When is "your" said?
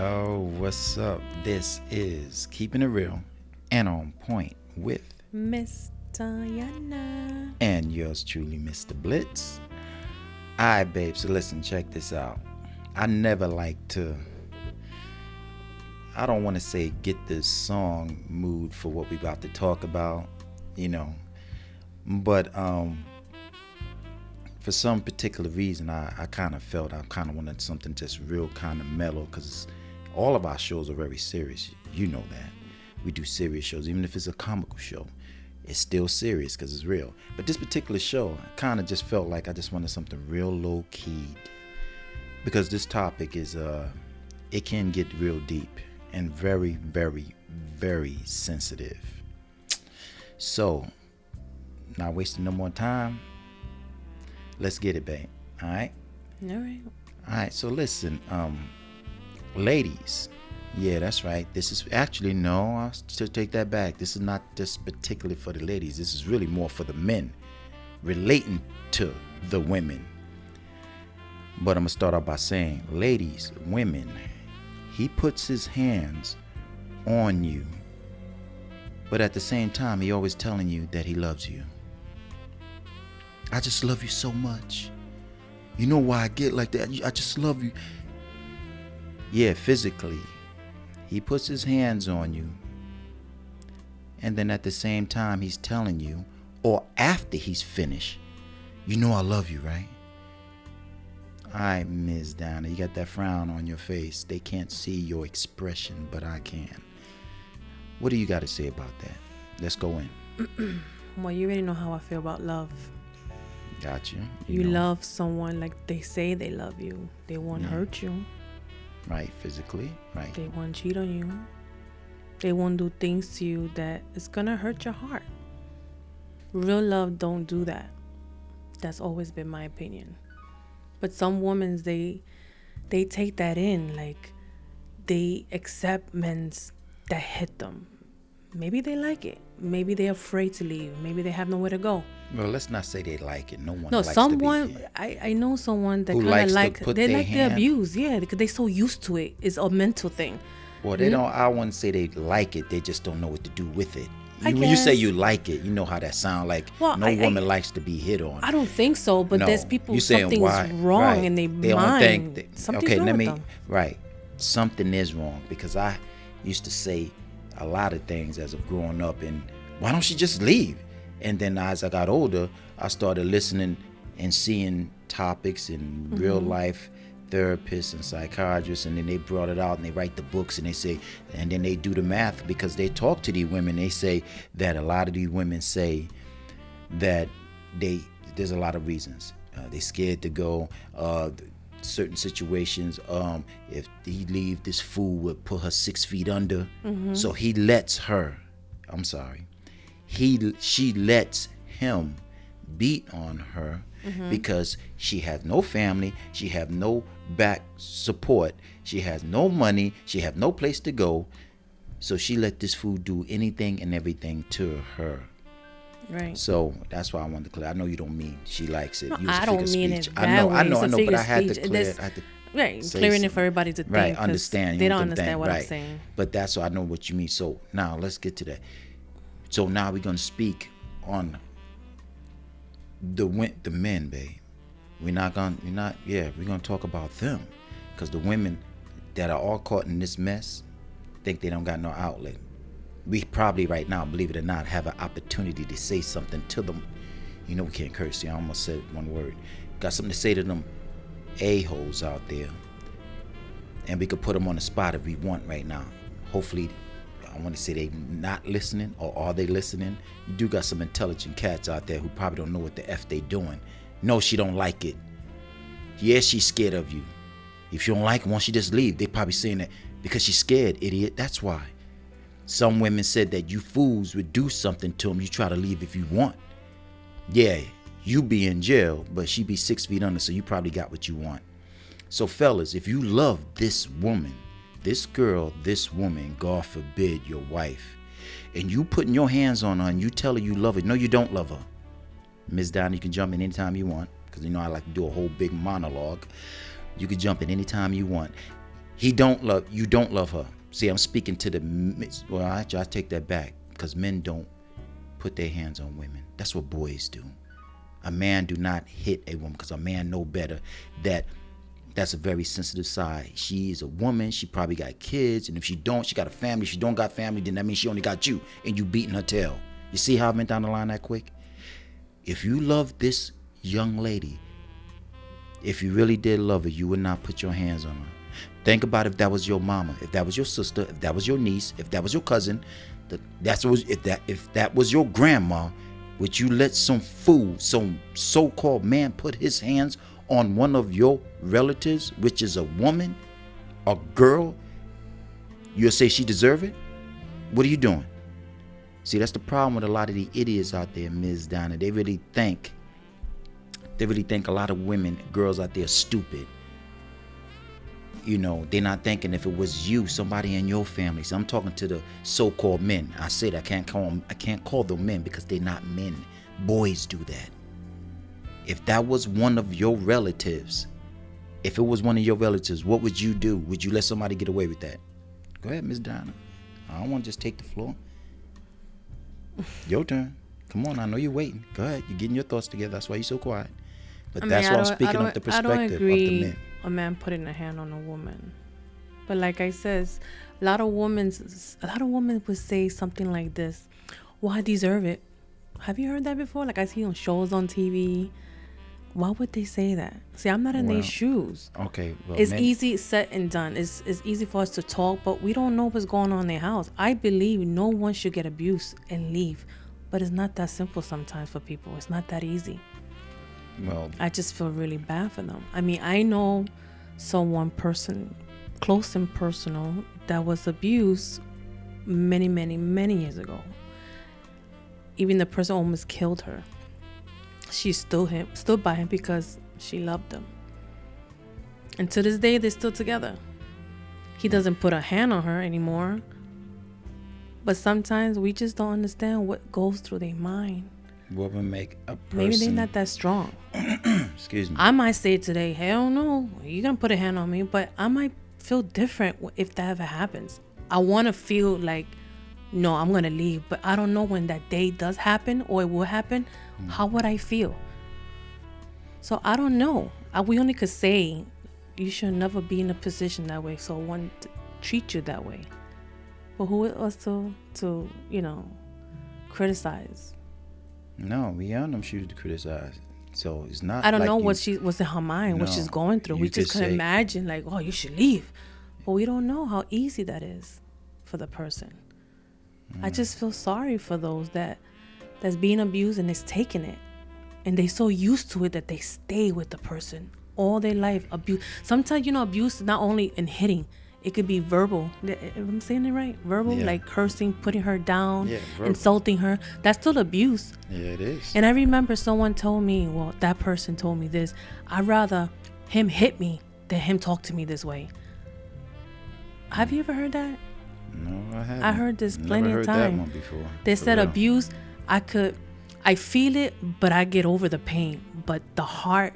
103.66-103.76, 104.94-105.24, 124.84-124.94, 287.26-287.42, 289.14-289.28, 327.42-327.52, 329.48-329.58, 330.36-330.46, 331.26-331.38, 332.12-332.22, 334.92-335.06, 340.94-341.20, 360.68-360.84, 369.74-369.96, 372.22-372.36, 379.88-380.04, 382.36-382.44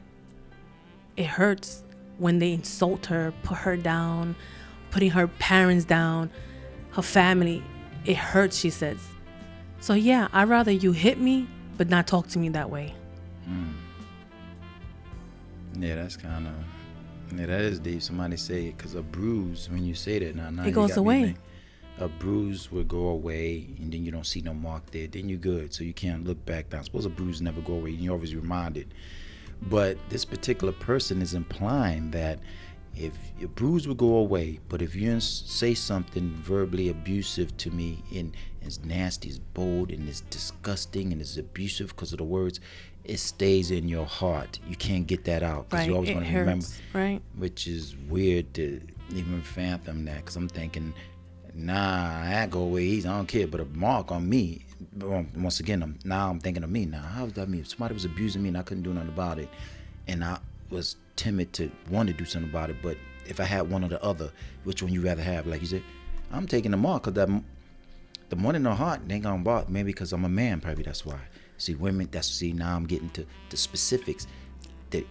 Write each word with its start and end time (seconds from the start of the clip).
it 1.16 1.26
hurts 1.26 1.82
when 2.18 2.38
they 2.38 2.52
insult 2.52 3.06
her, 3.06 3.32
put 3.42 3.58
her 3.58 3.76
down 3.76 4.36
putting 4.94 5.10
her 5.10 5.26
parents 5.26 5.84
down, 5.84 6.30
her 6.92 7.02
family. 7.02 7.64
It 8.04 8.16
hurts, 8.16 8.56
she 8.56 8.70
says. 8.70 9.00
So, 9.80 9.92
yeah, 9.92 10.28
I'd 10.32 10.48
rather 10.48 10.70
you 10.70 10.92
hit 10.92 11.18
me, 11.18 11.48
but 11.76 11.88
not 11.88 12.06
talk 12.06 12.28
to 12.28 12.38
me 12.38 12.48
that 12.50 12.70
way. 12.70 12.94
Mm. 13.48 13.72
Yeah, 15.80 15.96
that's 15.96 16.16
kind 16.16 16.46
of. 16.46 16.54
Yeah, 17.36 17.46
that 17.46 17.62
is 17.62 17.80
deep. 17.80 18.02
Somebody 18.02 18.36
say 18.36 18.66
it 18.66 18.76
because 18.76 18.94
a 18.94 19.02
bruise, 19.02 19.68
when 19.68 19.84
you 19.84 19.96
say 19.96 20.20
that, 20.20 20.36
now, 20.36 20.50
now 20.50 20.64
it 20.64 20.70
goes 20.70 20.96
away. 20.96 21.34
A 21.98 22.08
bruise 22.08 22.72
will 22.72 22.84
go 22.84 23.08
away, 23.08 23.68
and 23.78 23.92
then 23.92 24.04
you 24.04 24.10
don't 24.10 24.26
see 24.26 24.40
no 24.40 24.52
mark 24.52 24.90
there. 24.90 25.06
Then 25.06 25.28
you're 25.28 25.38
good, 25.38 25.72
so 25.72 25.84
you 25.84 25.94
can't 25.94 26.24
look 26.24 26.44
back 26.44 26.70
down. 26.70 26.82
Suppose 26.84 27.06
a 27.06 27.10
bruise 27.10 27.40
never 27.40 27.60
go 27.60 27.74
away, 27.74 27.90
and 27.90 28.00
you're 28.00 28.14
always 28.14 28.34
reminded. 28.34 28.92
But 29.62 29.96
this 30.08 30.24
particular 30.24 30.72
person 30.72 31.22
is 31.22 31.34
implying 31.34 32.10
that 32.10 32.40
if 32.96 33.12
your 33.38 33.48
bruise 33.48 33.88
will 33.88 33.94
go 33.94 34.16
away, 34.16 34.60
but 34.68 34.82
if 34.82 34.94
you 34.94 35.20
say 35.20 35.74
something 35.74 36.30
verbally 36.36 36.88
abusive 36.88 37.56
to 37.58 37.70
me 37.70 38.02
and 38.14 38.36
as 38.64 38.84
nasty, 38.84 39.28
as 39.28 39.38
bold, 39.38 39.90
and 39.90 40.08
as 40.08 40.22
disgusting 40.22 41.12
and 41.12 41.20
as 41.20 41.36
abusive 41.36 41.88
because 41.88 42.12
of 42.12 42.18
the 42.18 42.24
words, 42.24 42.60
it 43.04 43.18
stays 43.18 43.70
in 43.70 43.88
your 43.88 44.06
heart. 44.06 44.58
You 44.66 44.76
can't 44.76 45.06
get 45.06 45.24
that 45.24 45.42
out 45.42 45.68
because 45.68 45.80
right. 45.80 45.88
you 45.88 45.94
always 45.94 46.14
want 46.14 46.26
to 46.26 46.38
remember. 46.38 46.66
Right. 46.92 47.20
Which 47.36 47.66
is 47.66 47.96
weird 48.08 48.54
to 48.54 48.80
even 49.12 49.42
fathom 49.42 50.04
that 50.06 50.16
because 50.16 50.36
I'm 50.36 50.48
thinking, 50.48 50.94
nah, 51.54 52.42
I 52.42 52.46
go 52.46 52.60
away 52.60 52.84
easy. 52.84 53.08
I 53.08 53.16
don't 53.16 53.26
care, 53.26 53.46
but 53.46 53.60
a 53.60 53.64
mark 53.66 54.12
on 54.12 54.28
me. 54.28 54.64
Once 54.96 55.60
again, 55.60 55.82
I'm, 55.82 55.98
now 56.04 56.30
I'm 56.30 56.40
thinking 56.40 56.64
of 56.64 56.70
me. 56.70 56.84
Now, 56.86 57.02
how 57.02 57.24
does 57.24 57.34
that 57.34 57.48
mean? 57.48 57.60
If 57.60 57.68
somebody 57.68 57.94
was 57.94 58.04
abusing 58.04 58.42
me 58.42 58.48
and 58.48 58.58
I 58.58 58.62
couldn't 58.62 58.82
do 58.82 58.92
nothing 58.92 59.08
about 59.08 59.38
it, 59.38 59.48
and 60.08 60.24
I 60.24 60.38
was 60.70 60.96
timid 61.16 61.52
to 61.54 61.70
want 61.90 62.08
to 62.08 62.12
do 62.12 62.24
something 62.24 62.50
about 62.50 62.70
it. 62.70 62.76
But 62.82 62.96
if 63.26 63.40
I 63.40 63.44
had 63.44 63.70
one 63.70 63.84
or 63.84 63.88
the 63.88 64.02
other, 64.02 64.30
which 64.64 64.82
one 64.82 64.92
you 64.92 65.00
rather 65.00 65.22
have? 65.22 65.46
Like 65.46 65.60
you 65.60 65.66
said, 65.66 65.82
I'm 66.32 66.46
taking 66.46 66.72
the 66.72 66.76
mark 66.76 67.04
because 67.04 67.14
that 67.14 67.42
the 68.28 68.36
one 68.36 68.54
in 68.56 68.62
the 68.62 68.74
heart 68.74 69.00
ain't 69.08 69.22
gonna 69.22 69.42
bother. 69.42 69.66
Maybe 69.70 69.92
because 69.92 70.12
I'm 70.12 70.24
a 70.24 70.28
man. 70.28 70.60
Probably 70.60 70.82
that's 70.82 71.06
why. 71.06 71.20
See, 71.58 71.74
women. 71.74 72.08
That's 72.10 72.28
see. 72.28 72.52
Now 72.52 72.74
I'm 72.74 72.86
getting 72.86 73.10
to 73.10 73.26
the 73.50 73.56
specifics. 73.56 74.26
That 74.90 75.06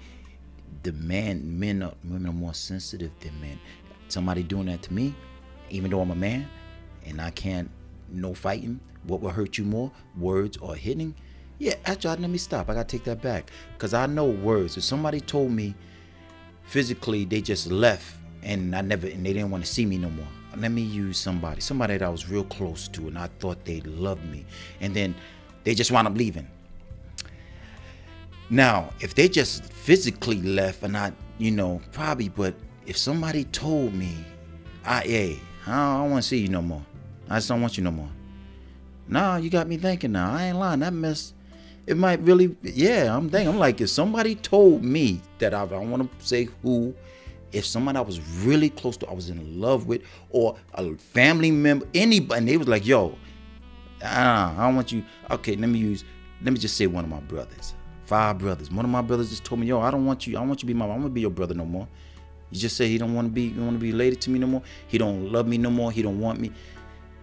the 0.84 0.92
man, 0.94 1.60
men, 1.60 1.84
are, 1.84 1.94
women 2.04 2.28
are 2.28 2.34
more 2.34 2.54
sensitive 2.54 3.12
than 3.20 3.40
men. 3.40 3.60
somebody 4.10 4.44
doing 4.44 4.66
that 4.66 4.82
to 4.84 4.94
me, 4.94 5.16
even 5.74 5.92
though 5.92 6.02
I'm 6.02 6.12
a 6.12 6.16
man, 6.16 6.48
and 7.06 7.20
I 7.20 7.32
can't 7.32 7.70
no 8.10 8.34
fighting. 8.34 8.80
What 9.06 9.22
will 9.22 9.32
hurt 9.32 9.58
you 9.58 9.66
more, 9.66 9.92
words 10.18 10.58
or 10.58 10.76
hitting? 10.76 11.14
Yeah, 11.60 11.76
actually, 11.86 12.18
let 12.18 12.30
me 12.30 12.38
stop. 12.38 12.70
I 12.70 12.74
gotta 12.74 12.88
take 12.88 13.04
that 13.06 13.22
back 13.22 13.52
because 13.74 13.94
I 13.94 14.06
know 14.06 14.26
words. 14.26 14.78
If 14.78 14.84
somebody 14.84 15.20
told 15.20 15.52
me 15.52 15.76
physically 16.64 17.26
they 17.26 17.42
just 17.42 17.70
left 17.70 18.16
and 18.42 18.76
I 18.76 18.82
never 18.82 19.08
and 19.08 19.26
they 19.26 19.34
didn't 19.34 19.52
want 19.52 19.66
to 19.66 19.72
see 19.72 19.86
me 19.86 19.98
no 19.98 20.10
more. 20.10 20.28
Let 20.56 20.72
me 20.72 20.82
use 20.84 21.18
somebody, 21.18 21.62
somebody 21.62 21.98
that 21.98 22.06
I 22.06 22.10
was 22.10 22.30
real 22.30 22.44
close 22.44 22.88
to, 22.90 23.08
and 23.08 23.18
I 23.18 23.28
thought 23.40 23.66
they 23.66 23.82
loved 23.82 24.24
me, 24.30 24.46
and 24.82 24.94
then 24.94 25.16
they 25.64 25.74
just 25.74 25.92
wound 25.92 26.08
up 26.08 26.16
leaving. 26.16 26.48
Now, 28.52 28.92
if 29.00 29.16
they 29.16 29.28
just 29.28 29.64
physically 29.64 30.42
left 30.44 30.84
and 30.84 30.96
I, 30.96 31.12
you 31.40 31.50
know, 31.50 31.82
probably, 31.92 32.30
but 32.30 32.54
if 32.86 32.98
somebody 32.98 33.46
told 33.46 33.96
me, 33.96 34.14
I, 34.86 35.02
hey, 35.02 35.40
I 35.66 35.98
don't 35.98 36.12
want 36.12 36.24
to 36.24 36.28
see 36.28 36.40
you 36.40 36.50
no 36.50 36.62
more. 36.62 36.84
I 37.30 37.38
just 37.38 37.48
don't 37.48 37.62
want 37.62 37.78
you 37.78 37.84
no 37.84 37.92
more. 37.92 38.10
Nah, 39.08 39.38
you 39.38 39.50
got 39.50 39.68
me 39.68 39.78
thinking 39.78 40.12
now. 40.12 40.32
I 40.32 40.46
ain't 40.46 40.58
lying. 40.58 40.80
That 40.82 40.94
mess, 40.94 41.34
it 41.88 41.98
might 41.98 42.20
really, 42.22 42.56
yeah, 42.62 43.16
I'm 43.16 43.30
thinking. 43.30 43.50
I'm 43.50 43.60
like, 43.60 43.82
if 43.82 43.90
somebody 43.90 44.36
told 44.36 44.84
me 44.84 45.22
that 45.40 45.54
I, 45.54 45.64
I 45.64 45.68
don't 45.68 45.92
want 45.92 46.20
to 46.20 46.26
say 46.26 46.48
who, 46.62 46.94
if 47.52 47.66
somebody 47.66 47.98
I 47.98 48.02
was 48.02 48.20
really 48.44 48.70
close 48.70 48.98
to, 48.98 49.08
I 49.08 49.14
was 49.14 49.30
in 49.30 49.60
love 49.60 49.86
with, 49.86 50.02
or 50.32 50.58
a 50.74 50.96
family 50.96 51.52
member, 51.52 51.88
anybody, 51.94 52.40
and 52.40 52.48
they 52.48 52.58
was 52.58 52.68
like, 52.68 52.86
yo, 52.86 53.18
ah, 54.04 54.56
I 54.58 54.66
don't 54.66 54.76
want 54.76 54.92
you. 54.92 55.04
Okay, 55.32 55.56
let 55.56 55.70
me 55.70 55.80
use, 55.80 56.04
let 56.42 56.52
me 56.52 56.60
just 56.60 56.76
say 56.76 56.88
one 56.88 57.04
of 57.04 57.10
my 57.10 57.20
brothers. 57.20 57.74
Five 58.06 58.40
brothers. 58.40 58.70
One 58.72 58.84
of 58.84 58.92
my 58.92 59.02
brothers 59.02 59.30
just 59.30 59.44
told 59.44 59.62
me, 59.62 59.68
yo, 59.68 59.80
I 59.80 59.92
don't 59.92 60.06
want 60.06 60.28
you, 60.28 60.38
I 60.38 60.42
want 60.42 60.62
you 60.62 60.62
to 60.62 60.66
be 60.66 60.74
my, 60.74 60.86
I 60.86 60.90
want 60.90 61.04
to 61.04 61.10
be 61.10 61.22
your 61.22 61.30
brother 61.30 61.54
no 61.54 61.66
more. 61.66 61.88
He 62.54 62.60
just 62.60 62.78
said 62.78 62.88
he 62.88 63.00
don't 63.00 63.16
want 63.16 63.28
to 63.28 63.32
be, 63.32 63.50
want 63.54 63.74
to 63.74 63.80
be 63.80 63.92
related 63.92 64.22
to 64.22 64.30
me 64.30 64.38
no 64.38 64.46
more. 64.46 64.62
He 64.88 65.00
don't 65.00 65.32
love 65.32 65.48
me 65.48 65.58
no 65.58 65.72
more. 65.72 65.92
He 65.92 66.04
don't 66.04 66.20
want 66.20 66.40
me. 66.40 66.52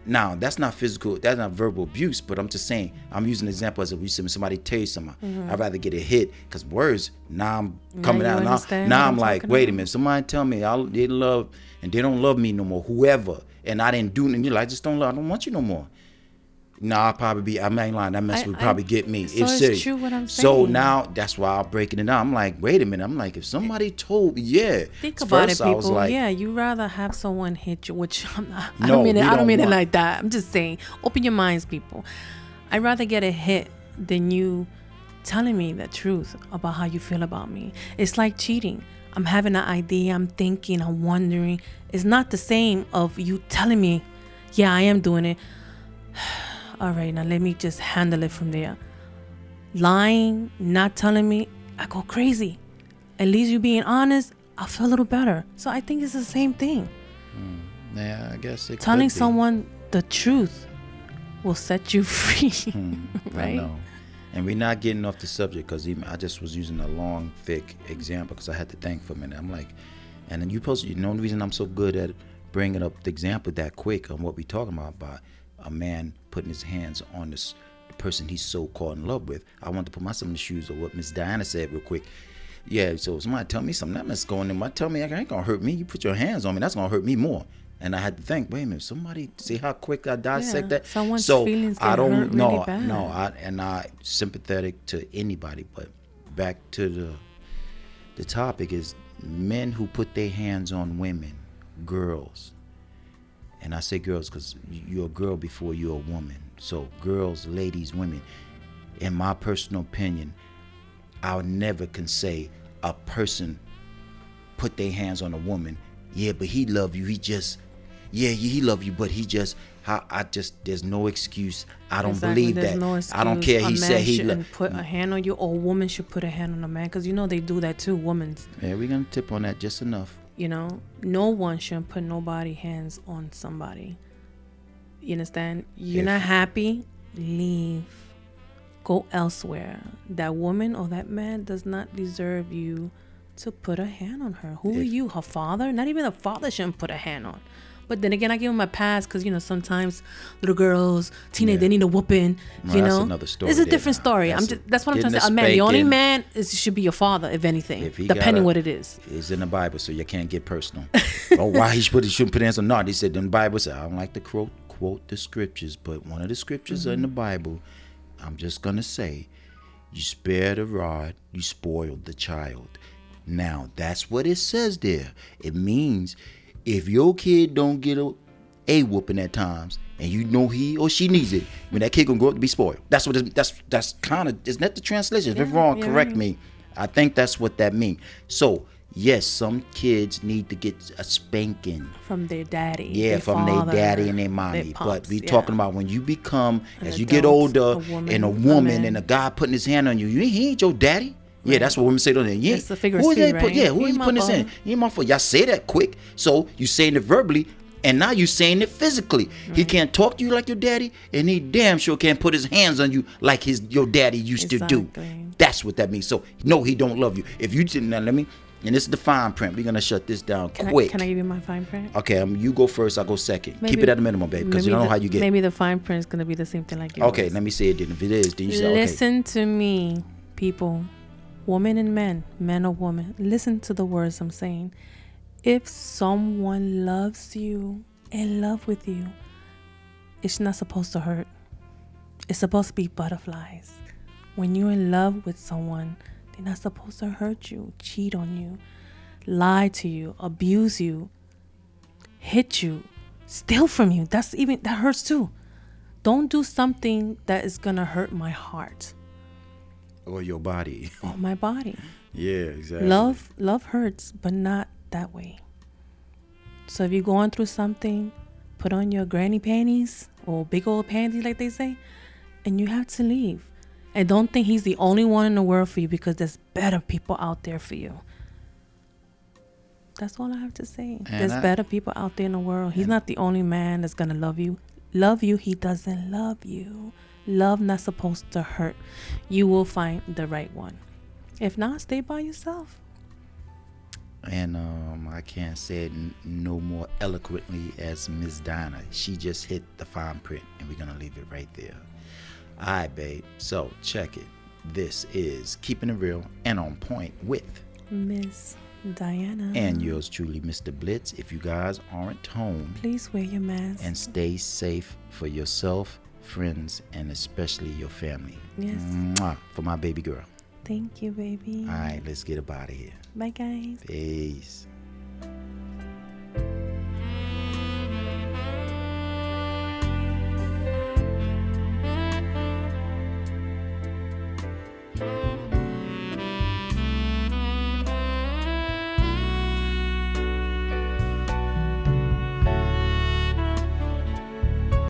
Now, 0.07 0.35
that's 0.35 0.59
not 0.59 0.75
physical, 0.75 1.19
that's 1.19 1.39
not 1.39 1.53
verbal 1.53 1.85
abuse, 1.85 2.21
but 2.21 2.39
I'm 2.39 2.49
just 2.49 2.67
saying, 2.67 2.93
I'm 3.13 3.29
using 3.29 3.47
an 3.47 3.51
example 3.51 3.83
as 3.83 3.93
if 3.93 4.31
somebody 4.31 4.57
tell 4.57 4.81
you 4.81 4.87
something. 4.87 5.15
Mm-hmm. 5.23 5.51
I'd 5.51 5.61
rather 5.61 5.79
get 5.79 5.95
a 5.95 6.01
hit 6.01 6.33
because 6.49 6.65
words, 6.65 7.13
now 7.29 7.59
I'm 7.59 7.79
coming 8.03 8.27
out. 8.27 8.43
Now, 8.43 8.87
now 8.87 9.07
I'm 9.07 9.19
like, 9.19 9.47
wait 9.47 9.69
a 9.69 9.73
minute, 9.73 9.89
somebody 9.89 10.25
tell 10.27 10.45
me 10.45 10.65
I, 10.65 10.83
they 10.85 11.07
love 11.07 11.51
and 11.83 11.93
they 11.93 12.03
don't 12.03 12.21
love 12.23 12.39
me 12.39 12.51
no 12.51 12.65
more, 12.65 12.83
whoever, 12.83 13.41
and 13.65 13.81
I 13.81 13.91
didn't 13.91 14.15
do 14.15 14.27
anything, 14.27 14.51
like, 14.51 14.63
I 14.63 14.67
just 14.67 14.83
don't 14.83 14.99
love, 14.99 15.13
I 15.13 15.17
don't 15.17 15.29
want 15.29 15.47
you 15.47 15.53
no 15.53 15.63
more. 15.63 15.87
No, 16.83 16.97
I'll 16.97 17.13
probably 17.13 17.43
be. 17.43 17.61
I'm 17.61 17.75
not 17.75 17.91
lying. 17.91 18.15
That 18.15 18.23
mess 18.23 18.43
I, 18.43 18.47
would 18.47 18.59
probably 18.59 18.85
I, 18.85 18.87
get 18.87 19.07
me. 19.07 19.27
So 19.27 19.45
it's 19.45 19.59
serious. 19.59 19.83
true 19.83 19.97
what 19.97 20.15
I'm 20.15 20.27
saying. 20.27 20.43
So 20.43 20.65
now 20.65 21.03
that's 21.13 21.37
why 21.37 21.59
I'm 21.59 21.69
breaking 21.69 21.99
it 21.99 22.05
down. 22.05 22.29
I'm 22.29 22.33
like, 22.33 22.57
wait 22.59 22.81
a 22.81 22.87
minute. 22.87 23.05
I'm 23.05 23.19
like, 23.19 23.37
if 23.37 23.45
somebody 23.45 23.91
told 23.91 24.37
me, 24.37 24.41
yeah. 24.41 24.85
Think 25.03 25.21
about 25.21 25.51
it, 25.51 25.59
people. 25.59 25.93
Like, 25.93 26.11
yeah, 26.11 26.29
you 26.29 26.53
rather 26.53 26.89
have 26.89 27.15
someone 27.15 27.55
hit 27.55 27.89
you, 27.89 27.95
which 27.95 28.27
I'm 28.39 28.49
not. 28.49 28.73
I 28.81 28.87
don't 28.87 29.05
mean 29.05 29.19
it. 29.19 29.25
I 29.27 29.37
don't 29.37 29.47
mean 29.47 29.59
want. 29.59 29.71
it 29.71 29.77
like 29.77 29.93
that. 29.93 30.21
I'm 30.21 30.31
just 30.31 30.53
saying, 30.53 30.79
open 31.05 31.23
your 31.23 31.35
minds, 31.35 31.67
people. 31.67 32.03
I'd 32.71 32.83
rather 32.83 33.05
get 33.05 33.25
a 33.25 33.31
hit 33.31 33.69
than 33.99 34.31
you 34.31 34.67
telling 35.23 35.59
me 35.59 35.75
the 35.75 35.87
truth 35.87 36.35
about 36.51 36.73
how 36.73 36.87
you 36.87 36.99
feel 36.99 37.23
about 37.23 37.51
me. 37.51 37.75
It's 37.99 38.17
like 38.17 38.39
cheating. 38.39 38.83
I'm 39.13 39.27
having 39.27 39.55
an 39.55 39.65
idea. 39.65 40.15
I'm 40.15 40.29
thinking. 40.29 40.81
I'm 40.81 41.03
wondering. 41.03 41.61
It's 41.93 42.05
not 42.05 42.31
the 42.31 42.39
same 42.39 42.87
of 42.95 43.19
you 43.19 43.43
telling 43.51 43.83
me, 43.83 44.03
yeah, 44.55 44.73
I 44.73 44.81
am 44.83 45.01
doing 45.01 45.27
it 45.27 45.37
all 46.81 46.93
right, 46.93 47.13
now 47.13 47.25
let 47.25 47.43
me 47.43 47.55
just 47.55 47.79
handle 47.79 48.23
it 48.23 48.31
from 48.31 48.51
there. 48.53 48.77
Lying, 49.75 50.51
not 50.59 50.97
telling 50.97 51.29
me, 51.29 51.47
I 51.79 51.87
go 51.87 52.03
crazy. 52.03 52.59
At 53.19 53.29
least 53.29 53.51
you 53.51 53.59
being 53.59 53.83
honest, 53.83 54.33
I 54.57 54.67
feel 54.67 54.87
a 54.87 54.89
little 54.89 55.05
better. 55.05 55.45
So 55.57 55.71
I 55.71 55.81
think 55.81 56.03
it's 56.03 56.15
the 56.15 56.25
same 56.25 56.55
thing. 56.55 56.89
Mm, 57.37 57.59
yeah, 57.97 58.31
I 58.33 58.37
guess 58.39 58.71
it 58.71 58.81
telling 58.81 59.11
someone 59.11 59.69
the 59.91 60.03
truth 60.03 60.67
will 61.45 61.55
set 61.55 61.93
you 61.93 62.03
free, 62.19 62.51
mm, 62.51 62.99
right? 63.33 63.51
I 63.51 63.55
know. 63.57 63.77
And 64.33 64.47
we're 64.47 64.57
not 64.57 64.81
getting 64.81 65.05
off 65.05 65.19
the 65.19 65.27
subject 65.27 65.67
because 65.67 65.89
even 65.89 66.05
I 66.05 66.17
just 66.17 66.41
was 66.41 66.57
using 66.57 66.81
a 66.81 66.89
long, 66.89 67.33
thick 67.43 67.77
example 67.89 68.37
because 68.37 68.49
I 68.49 68.55
had 68.55 68.69
to 68.71 68.77
think 68.77 69.03
for 69.03 69.13
a 69.13 69.17
minute. 69.17 69.39
I'm 69.39 69.51
like, 69.51 69.69
and 70.31 70.41
then 70.41 70.51
you 70.51 70.61
post. 70.61 70.85
You 70.85 70.95
know 70.95 71.13
the 71.13 71.21
reason 71.21 71.43
I'm 71.43 71.53
so 71.53 71.67
good 71.67 71.97
at 71.97 72.11
bringing 72.53 72.83
up 72.83 73.03
the 73.03 73.11
example 73.11 73.53
that 73.53 73.77
quick 73.77 74.11
on 74.11 74.23
what 74.23 74.37
we're 74.37 74.45
talking 74.45 74.75
about 74.75 74.91
about 74.91 75.21
a 75.65 75.71
man 75.71 76.13
putting 76.31 76.49
his 76.49 76.63
hands 76.63 77.03
on 77.15 77.31
this 77.31 77.55
person 77.99 78.27
he's 78.29 78.43
so 78.43 78.67
caught 78.69 78.97
in 78.97 79.07
love 79.07 79.29
with. 79.29 79.45
I 79.63 79.71
want 79.71 79.87
to 79.87 79.93
put 79.93 80.03
myself 80.03 80.29
in 80.29 80.33
the 80.33 80.39
shoes 80.39 80.71
of 80.71 80.79
what 80.79 80.95
Miss 80.95 81.11
Diana 81.11 81.45
said 81.45 81.71
real 81.71 81.81
quick. 81.83 82.05
Yeah, 82.67 82.97
so 82.97 83.19
somebody 83.19 83.47
tell 83.47 83.63
me 83.63 83.73
something 83.73 83.95
that 83.95 84.07
must 84.07 84.27
going 84.27 84.51
in 84.51 84.59
my 84.59 84.71
tell 84.71 84.89
me 84.89 85.03
I 85.03 85.07
ain't 85.07 85.29
gonna 85.29 85.43
hurt 85.43 85.63
me. 85.63 85.73
You 85.73 85.85
put 85.85 86.05
your 86.05 86.15
hands 86.15 86.47
on 86.47 86.55
me, 86.55 86.61
that's 86.61 86.75
gonna 86.75 86.89
hurt 86.89 87.05
me 87.05 87.17
more. 87.17 87.45
And 87.83 87.97
I 87.97 87.99
had 87.99 88.19
to 88.19 88.23
think, 88.23 88.53
wait 88.53 88.65
a 88.65 88.67
minute, 88.67 88.83
somebody 88.83 89.31
see 89.39 89.57
how 89.57 89.73
quick 89.73 90.07
I 90.07 90.17
dissect 90.17 90.65
yeah, 90.65 90.79
that. 90.79 90.87
Someone's 90.87 91.25
so 91.25 91.45
feelings 91.47 91.79
I 91.81 91.97
don't 91.97 92.35
know, 92.35 92.65
really 92.67 92.87
no, 92.87 93.07
I 93.07 93.33
and 93.41 93.61
I 93.61 93.91
sympathetic 94.03 94.85
to 94.87 95.07
anybody, 95.17 95.65
but 95.75 95.89
back 96.37 96.59
to 96.73 96.89
the 96.89 97.15
the 98.17 98.25
topic 98.25 98.73
is 98.73 98.95
men 99.23 99.73
who 99.73 99.87
put 99.87 100.15
their 100.15 100.29
hands 100.29 100.73
on 100.73 100.99
women, 100.99 101.35
girls, 101.87 102.53
and 103.63 103.75
I 103.75 103.81
say 103.81 103.99
girls 103.99 104.29
because 104.31 104.55
you're 104.71 105.07
a 105.07 105.09
girl 105.11 105.37
before 105.37 105.75
you're 105.75 105.97
a 105.97 106.11
woman. 106.11 106.37
So 106.59 106.89
girls, 107.01 107.47
ladies, 107.47 107.95
women. 107.95 108.23
In 109.01 109.15
my 109.15 109.35
personal 109.35 109.83
opinion, 109.83 110.35
I 111.23 111.41
never 111.43 111.87
can 111.87 112.07
say 112.07 112.51
a 112.83 112.93
person 112.93 113.59
put 114.57 114.77
their 114.77 114.93
hands 114.93 115.23
on 115.23 115.33
a 115.35 115.39
woman. 115.39 115.77
Yeah, 116.15 116.33
but 116.33 116.49
he 116.49 116.67
love 116.67 116.95
you. 116.95 117.05
He 117.05 117.17
just, 117.17 117.59
yeah, 118.11 118.31
he 118.31 118.61
love 118.61 118.83
you, 118.83 118.93
but 118.93 119.11
he 119.11 119.25
just, 119.25 119.57
I, 119.87 120.03
I 120.11 120.23
just, 120.25 120.63
there's 120.65 120.85
no 120.85 121.07
excuse. 121.07 121.67
I 121.91 122.03
don't 122.03 122.11
exactly. 122.13 122.43
believe 122.43 122.55
there's 122.57 122.73
that. 122.73 122.79
No 122.79 122.95
excuse. 122.95 123.19
I 123.19 123.25
don't 123.25 123.41
care. 123.41 123.61
He 123.61 123.77
said 123.77 124.03
he 124.03 124.23
lo- 124.23 124.45
put 124.53 124.73
a 124.73 124.83
hand 124.83 125.15
on 125.15 125.25
you, 125.25 125.33
or 125.35 125.55
a 125.55 125.59
woman 125.59 125.89
should 125.89 126.09
put 126.09 126.25
a 126.25 126.29
hand 126.29 126.55
on 126.55 126.65
a 126.65 126.69
man, 126.69 126.85
because 126.85 127.07
you 127.07 127.13
know 127.13 127.27
they 127.27 127.41
do 127.41 127.61
that 127.61 127.79
too. 127.79 127.97
Women. 127.97 128.37
Yeah, 128.61 128.75
we're 128.75 128.89
gonna 128.89 129.07
tip 129.11 129.33
on 129.33 129.43
that 129.43 129.59
just 129.59 129.81
enough. 129.83 130.17
You 130.41 130.49
know, 130.49 130.81
no 131.03 131.29
one 131.29 131.59
should 131.59 131.91
put 131.91 132.03
nobody 132.03 132.55
hands 132.55 132.99
on 133.07 133.31
somebody. 133.31 133.99
You 135.03 135.13
understand? 135.13 135.67
You're 135.77 136.01
if, 136.01 136.07
not 136.07 136.23
happy, 136.23 136.87
leave. 137.15 137.85
Go 138.83 139.05
elsewhere. 139.13 139.83
That 140.09 140.35
woman 140.35 140.75
or 140.75 140.89
that 140.89 141.11
man 141.11 141.45
does 141.45 141.67
not 141.67 141.95
deserve 141.95 142.55
you 142.55 142.91
to 143.37 143.53
put 143.53 143.79
a 143.79 143.85
hand 143.85 144.23
on 144.23 144.33
her. 144.33 144.57
Who 144.63 144.71
if, 144.71 144.77
are 144.79 144.83
you? 144.83 145.09
Her 145.09 145.21
father? 145.21 145.75
Not 145.75 145.89
even 145.89 146.05
the 146.05 146.11
father 146.11 146.51
shouldn't 146.51 146.79
put 146.79 146.91
a 146.91 146.97
hand 146.97 147.27
on. 147.27 147.43
But 147.91 148.03
then 148.03 148.13
again, 148.13 148.31
I 148.31 148.37
give 148.37 148.51
him 148.51 148.57
my 148.57 148.67
pass 148.67 149.05
because 149.05 149.25
you 149.25 149.33
know 149.33 149.41
sometimes 149.41 150.05
little 150.43 150.55
girls, 150.55 151.11
teenage, 151.33 151.55
yeah. 151.55 151.61
they 151.63 151.69
need 151.69 151.83
a 151.83 151.89
whooping. 151.89 152.39
Well, 152.65 152.77
you 152.77 152.83
know, 152.83 153.03
another 153.03 153.27
story. 153.27 153.51
It's 153.51 153.59
a 153.59 153.65
different 153.65 153.97
story. 153.97 154.29
That's 154.29 154.43
I'm 154.43 154.47
just 154.47 154.69
that's 154.69 154.87
what 154.87 154.95
I'm 154.95 155.01
trying 155.01 155.15
to 155.15 155.21
say. 155.21 155.27
A 155.27 155.31
man, 155.33 155.51
the 155.51 155.61
only 155.61 155.83
man 155.83 156.25
is 156.35 156.57
should 156.57 156.77
be 156.77 156.83
your 156.83 156.93
father, 156.93 157.29
if 157.29 157.45
anything, 157.45 157.83
if 157.83 157.97
depending 157.97 158.45
a, 158.45 158.47
what 158.47 158.57
it 158.57 158.69
is. 158.69 159.01
It's 159.11 159.33
in 159.33 159.41
the 159.41 159.47
Bible, 159.47 159.81
so 159.81 159.91
you 159.91 160.05
can't 160.05 160.31
get 160.31 160.45
personal. 160.45 160.85
oh, 161.33 161.47
why 161.47 161.75
he 161.75 161.81
should 161.81 162.05
he 162.05 162.11
shouldn't 162.11 162.33
put 162.33 162.59
on? 162.59 162.69
No, 162.69 162.81
he 162.85 162.93
said 162.93 163.17
in 163.17 163.25
the 163.25 163.29
Bible. 163.29 163.59
Said 163.59 163.77
I 163.77 163.83
don't 163.83 163.97
like 163.97 164.13
to 164.13 164.21
quote 164.21 164.51
quote 164.69 165.09
the 165.09 165.17
scriptures, 165.17 165.75
but 165.75 166.07
one 166.07 166.23
of 166.23 166.29
the 166.29 166.37
scriptures 166.37 166.83
mm-hmm. 166.83 166.93
in 166.93 167.03
the 167.03 167.09
Bible, 167.09 167.61
I'm 168.23 168.37
just 168.37 168.63
gonna 168.63 168.85
say, 168.85 169.27
you 169.93 170.01
spare 170.01 170.55
the 170.55 170.65
rod, 170.65 171.15
you 171.33 171.43
spoil 171.43 171.99
the 172.05 172.15
child. 172.15 172.69
Now 173.27 173.69
that's 173.75 174.09
what 174.09 174.29
it 174.29 174.37
says 174.37 174.79
there. 174.79 175.11
It 175.41 175.57
means 175.57 176.15
if 176.65 176.89
your 176.89 177.15
kid 177.15 177.55
don't 177.55 177.81
get 177.81 177.99
a 177.99 178.15
a 178.69 178.83
whooping 178.85 179.19
at 179.19 179.33
times, 179.33 179.79
and 179.99 180.09
you 180.09 180.25
know 180.25 180.49
he 180.49 180.77
or 180.77 180.89
she 180.89 181.09
needs 181.09 181.33
it, 181.33 181.45
when 181.71 181.81
that 181.81 181.93
kid 181.93 182.07
gonna 182.07 182.19
grow 182.19 182.29
up 182.29 182.35
to 182.35 182.41
be 182.41 182.47
spoiled. 182.47 182.79
That's 182.89 183.07
what 183.07 183.17
it, 183.17 183.35
that's 183.35 183.55
that's 183.69 183.95
kind 184.03 184.29
of 184.29 184.39
isn't 184.47 184.61
that 184.61 184.75
the 184.75 184.81
translation? 184.81 185.37
Yeah, 185.37 185.43
if 185.43 185.49
I'm 185.49 185.55
wrong, 185.55 185.79
yeah, 185.79 185.87
correct 185.87 186.11
right. 186.11 186.17
me. 186.17 186.39
I 186.77 186.87
think 186.87 187.15
that's 187.15 187.41
what 187.41 187.59
that 187.59 187.75
means. 187.75 188.01
So 188.29 188.65
yes, 188.95 189.27
some 189.27 189.65
kids 189.75 190.23
need 190.23 190.49
to 190.49 190.57
get 190.57 190.77
a 190.99 191.05
spanking 191.05 191.89
from 192.03 192.27
their 192.29 192.45
daddy. 192.45 192.91
Yeah, 192.93 193.11
their 193.11 193.21
from 193.21 193.47
father, 193.47 193.73
their 193.73 193.97
daddy 193.97 194.09
and 194.09 194.19
their 194.19 194.29
mommy. 194.29 194.63
Their 194.63 194.73
pops, 194.75 194.87
but 194.87 195.09
we 195.09 195.17
yeah. 195.21 195.29
talking 195.29 195.55
about 195.55 195.75
when 195.75 195.89
you 195.89 196.01
become 196.01 196.63
An 196.81 196.87
as 196.87 197.01
you 197.01 197.07
get 197.07 197.25
older 197.25 197.73
a 197.73 197.79
woman, 197.79 198.15
and 198.15 198.25
a 198.25 198.29
woman 198.29 198.85
a 198.85 198.87
and 198.87 198.97
a 198.97 199.03
guy 199.03 199.31
putting 199.31 199.53
his 199.53 199.67
hand 199.67 199.89
on 199.89 199.99
you, 199.99 200.07
you 200.07 200.21
he 200.21 200.51
ain't 200.51 200.61
your 200.61 200.73
daddy. 200.73 201.17
Yeah, 201.45 201.59
that's 201.59 201.77
what 201.77 201.85
women 201.85 201.99
say 201.99 202.13
to 202.13 202.23
them. 202.23 202.39
Yeah, 202.41 202.57
it's 202.57 202.71
a 202.71 202.77
figure 202.77 203.01
who 203.01 203.11
of 203.11 203.17
speech, 203.17 203.33
right? 203.33 203.43
Put, 203.43 203.53
yeah, 203.53 203.69
who 203.69 203.87
is 203.87 203.97
putting 203.97 204.15
this 204.17 204.29
in? 204.29 204.51
You 204.65 204.77
my 204.77 204.91
fault. 204.91 205.07
Y'all 205.07 205.19
say 205.19 205.45
that 205.47 205.67
quick, 205.67 205.97
so 206.17 206.49
you 206.57 206.67
saying 206.67 206.97
it 206.97 207.03
verbally, 207.03 207.47
and 207.83 207.99
now 207.99 208.11
you 208.11 208.27
saying 208.27 208.63
it 208.63 208.69
physically. 208.69 209.31
Right. 209.49 209.59
He 209.59 209.65
can't 209.65 209.93
talk 209.93 210.19
to 210.19 210.25
you 210.25 210.31
like 210.31 210.49
your 210.49 210.57
daddy, 210.57 210.93
and 211.13 211.29
he 211.29 211.41
damn 211.41 211.79
sure 211.79 211.97
can't 211.97 212.21
put 212.21 212.35
his 212.35 212.47
hands 212.47 212.81
on 212.81 212.93
you 212.93 213.05
like 213.21 213.43
his 213.43 213.63
your 213.71 213.87
daddy 213.87 214.19
used 214.19 214.53
exactly. 214.53 214.83
to 214.83 214.83
do. 214.83 215.31
That's 215.39 215.65
what 215.65 215.77
that 215.77 215.91
means. 215.91 216.07
So 216.07 216.23
no, 216.45 216.63
he 216.63 216.75
don't 216.75 216.99
love 216.99 217.17
you. 217.17 217.25
If 217.39 217.55
you 217.55 217.65
didn't, 217.65 217.91
now 217.91 218.01
let 218.01 218.15
me. 218.15 218.27
And 218.63 218.75
this 218.75 218.83
is 218.83 218.91
the 218.91 218.99
fine 218.99 219.33
print. 219.33 219.57
We're 219.57 219.65
gonna 219.65 219.81
shut 219.81 220.07
this 220.07 220.21
down 220.21 220.51
can 220.51 220.69
quick. 220.69 220.91
I, 220.91 220.93
can 220.93 221.01
I 221.01 221.07
give 221.07 221.17
you 221.17 221.25
my 221.25 221.41
fine 221.41 221.65
print? 221.65 221.97
Okay, 221.97 222.19
um, 222.19 222.37
you 222.37 222.53
go 222.53 222.67
first. 222.67 222.99
I'll 222.99 223.07
go 223.07 223.17
second. 223.17 223.57
Maybe, 223.63 223.77
Keep 223.77 223.85
it 223.85 223.89
at 223.89 223.97
a 223.99 224.03
minimum, 224.03 224.29
babe, 224.29 224.45
because 224.45 224.67
you 224.67 224.73
don't 224.73 224.83
know 224.83 224.89
how 224.89 224.97
you 224.97 225.09
get. 225.09 225.21
Maybe 225.21 225.41
the 225.41 225.51
fine 225.51 225.81
print 225.81 226.01
is 226.01 226.07
gonna 226.07 226.27
be 226.27 226.35
the 226.35 226.45
same 226.45 226.65
thing 226.65 226.79
like 226.79 226.95
yours. 226.95 227.09
Okay, 227.09 227.31
let 227.31 227.43
me 227.43 227.51
say 227.51 227.69
it. 227.69 227.79
Then 227.79 227.91
if 227.91 228.03
it 228.03 228.11
is, 228.11 228.35
then 228.35 228.51
you 228.51 228.57
say 228.57 228.71
Listen 228.71 229.21
okay. 229.21 229.33
to 229.33 229.47
me, 229.47 230.05
people 230.37 230.85
woman 231.51 231.77
and 231.77 231.93
men, 231.93 232.23
man 232.39 232.65
or 232.65 232.71
woman, 232.71 233.13
listen 233.19 233.59
to 233.59 233.75
the 233.75 233.85
words 233.85 234.21
I'm 234.21 234.31
saying. 234.31 234.73
if 235.43 235.67
someone 235.67 236.87
loves 236.87 237.35
you 237.35 237.83
in 238.13 238.41
love 238.41 238.69
with 238.69 238.87
you, 238.87 239.05
it's 240.23 240.39
not 240.39 240.55
supposed 240.55 240.93
to 240.93 241.01
hurt. 241.01 241.27
It's 242.29 242.39
supposed 242.39 242.69
to 242.69 242.75
be 242.75 242.87
butterflies. 242.87 243.73
When 244.37 244.55
you're 244.55 244.71
in 244.71 244.93
love 244.93 245.27
with 245.27 245.39
someone, 245.41 245.97
they're 246.31 246.45
not 246.45 246.59
supposed 246.59 247.01
to 247.01 247.09
hurt 247.09 247.51
you, 247.51 247.73
cheat 247.81 248.15
on 248.15 248.37
you, 248.37 248.59
lie 249.27 249.71
to 249.81 249.89
you, 249.89 250.15
abuse 250.21 250.81
you, 250.81 251.11
hit 252.21 252.63
you, 252.63 252.85
steal 253.27 253.67
from 253.67 253.91
you. 253.91 254.07
That's 254.07 254.37
even 254.37 254.61
that 254.63 254.79
hurts 254.79 255.03
too. 255.03 255.31
Don't 256.05 256.31
do 256.31 256.45
something 256.45 257.19
that 257.27 257.45
is 257.45 257.59
gonna 257.59 257.87
hurt 257.87 258.13
my 258.13 258.31
heart 258.31 258.95
Or 260.11 260.23
your 260.23 260.41
body. 260.41 260.91
or 261.03 261.17
my 261.17 261.35
body. 261.35 261.77
yeah, 262.13 262.51
exactly. 262.59 262.89
Love 262.89 263.33
love 263.39 263.63
hurts, 263.65 264.13
but 264.13 264.33
not 264.33 264.69
that 264.91 265.15
way. 265.15 265.39
So 266.67 266.85
if 266.85 266.93
you're 266.93 267.03
going 267.03 267.31
through 267.31 267.47
something, 267.47 268.13
put 268.59 268.73
on 268.73 268.93
your 268.93 269.05
granny 269.07 269.39
panties 269.39 270.09
or 270.27 270.45
big 270.45 270.67
old 270.69 270.87
panties 270.89 271.25
like 271.25 271.39
they 271.39 271.49
say, 271.51 271.77
and 272.45 272.61
you 272.61 272.67
have 272.67 272.87
to 272.89 273.03
leave. 273.03 273.47
And 273.95 274.09
don't 274.09 274.33
think 274.33 274.47
he's 274.47 274.63
the 274.63 274.77
only 274.77 275.05
one 275.05 275.27
in 275.27 275.35
the 275.35 275.43
world 275.43 275.69
for 275.69 275.81
you 275.81 275.89
because 275.89 276.17
there's 276.17 276.37
better 276.55 276.79
people 276.81 277.17
out 277.19 277.43
there 277.43 277.59
for 277.59 277.75
you. 277.75 278.01
That's 279.99 280.19
all 280.21 280.33
I 280.33 280.37
have 280.39 280.55
to 280.55 280.65
say. 280.67 280.97
And 280.97 281.07
there's 281.07 281.33
I- 281.33 281.41
better 281.41 281.65
people 281.65 281.93
out 281.97 282.17
there 282.17 282.27
in 282.27 282.33
the 282.33 282.39
world. 282.39 282.73
He's 282.75 282.87
not 282.87 283.07
the 283.07 283.17
only 283.17 283.43
man 283.43 283.81
that's 283.81 283.95
gonna 283.95 284.15
love 284.15 284.39
you. 284.39 284.59
Love 284.93 285.23
you, 285.23 285.37
he 285.37 285.55
doesn't 285.55 286.11
love 286.11 286.45
you. 286.45 286.93
Love 287.31 287.61
not 287.61 287.81
supposed 287.81 288.29
to 288.33 288.43
hurt. 288.43 288.75
You 289.29 289.47
will 289.47 289.65
find 289.65 290.03
the 290.09 290.27
right 290.27 290.53
one. 290.55 290.77
If 291.41 291.57
not, 291.57 291.81
stay 291.81 292.01
by 292.01 292.21
yourself. 292.21 292.77
And 294.31 294.57
um, 294.57 295.09
I 295.11 295.21
can't 295.23 295.57
say 295.57 295.85
it 295.85 295.93
n- 295.93 296.15
no 296.25 296.61
more 296.61 296.89
eloquently 297.01 297.73
as 297.79 298.09
Miss 298.09 298.41
Dinah. 298.41 298.83
She 298.91 299.17
just 299.17 299.47
hit 299.47 299.63
the 299.79 299.85
fine 299.85 300.19
print, 300.21 300.43
and 300.59 300.69
we're 300.69 300.75
gonna 300.75 300.99
leave 300.99 301.17
it 301.17 301.25
right 301.31 301.49
there. 301.55 301.77
All 302.61 302.67
right, 302.67 302.95
babe. 302.95 303.25
So 303.39 303.71
check 303.83 304.17
it. 304.19 304.27
This 304.75 305.07
is 305.15 305.57
keeping 305.63 305.89
it 305.89 305.95
real 305.95 306.23
and 306.45 306.61
on 306.61 306.75
point 306.77 307.15
with 307.23 307.45
Miss 307.91 308.57
Diana. 308.97 309.53
and 309.55 309.81
yours 309.81 310.09
truly, 310.09 310.41
Mr. 310.41 310.77
Blitz. 310.79 311.13
If 311.15 311.33
you 311.33 311.39
guys 311.39 311.81
aren't 311.93 312.27
home, 312.27 312.75
Please 312.81 313.11
wear 313.15 313.23
your 313.23 313.41
mask. 313.41 313.83
and 313.85 313.97
stay 313.97 314.37
safe 314.37 314.99
for 315.09 315.29
yourself, 315.29 315.99
friends, 316.23 316.83
and 316.93 317.11
especially 317.11 317.71
your 317.71 317.89
family. 317.89 318.39
Yes. 318.59 318.81
Mwah, 318.81 319.37
for 319.53 319.63
my 319.63 319.77
baby 319.77 320.03
girl. 320.03 320.25
Thank 320.65 321.03
you, 321.03 321.13
baby. 321.13 321.67
All 321.69 321.75
right, 321.75 322.01
let's 322.07 322.23
get 322.25 322.39
up 322.39 322.51
out 322.51 322.69
of 322.69 322.77
here. 322.77 322.93
Bye, 323.17 323.31
guys. 323.31 323.79
Peace. 323.87 324.67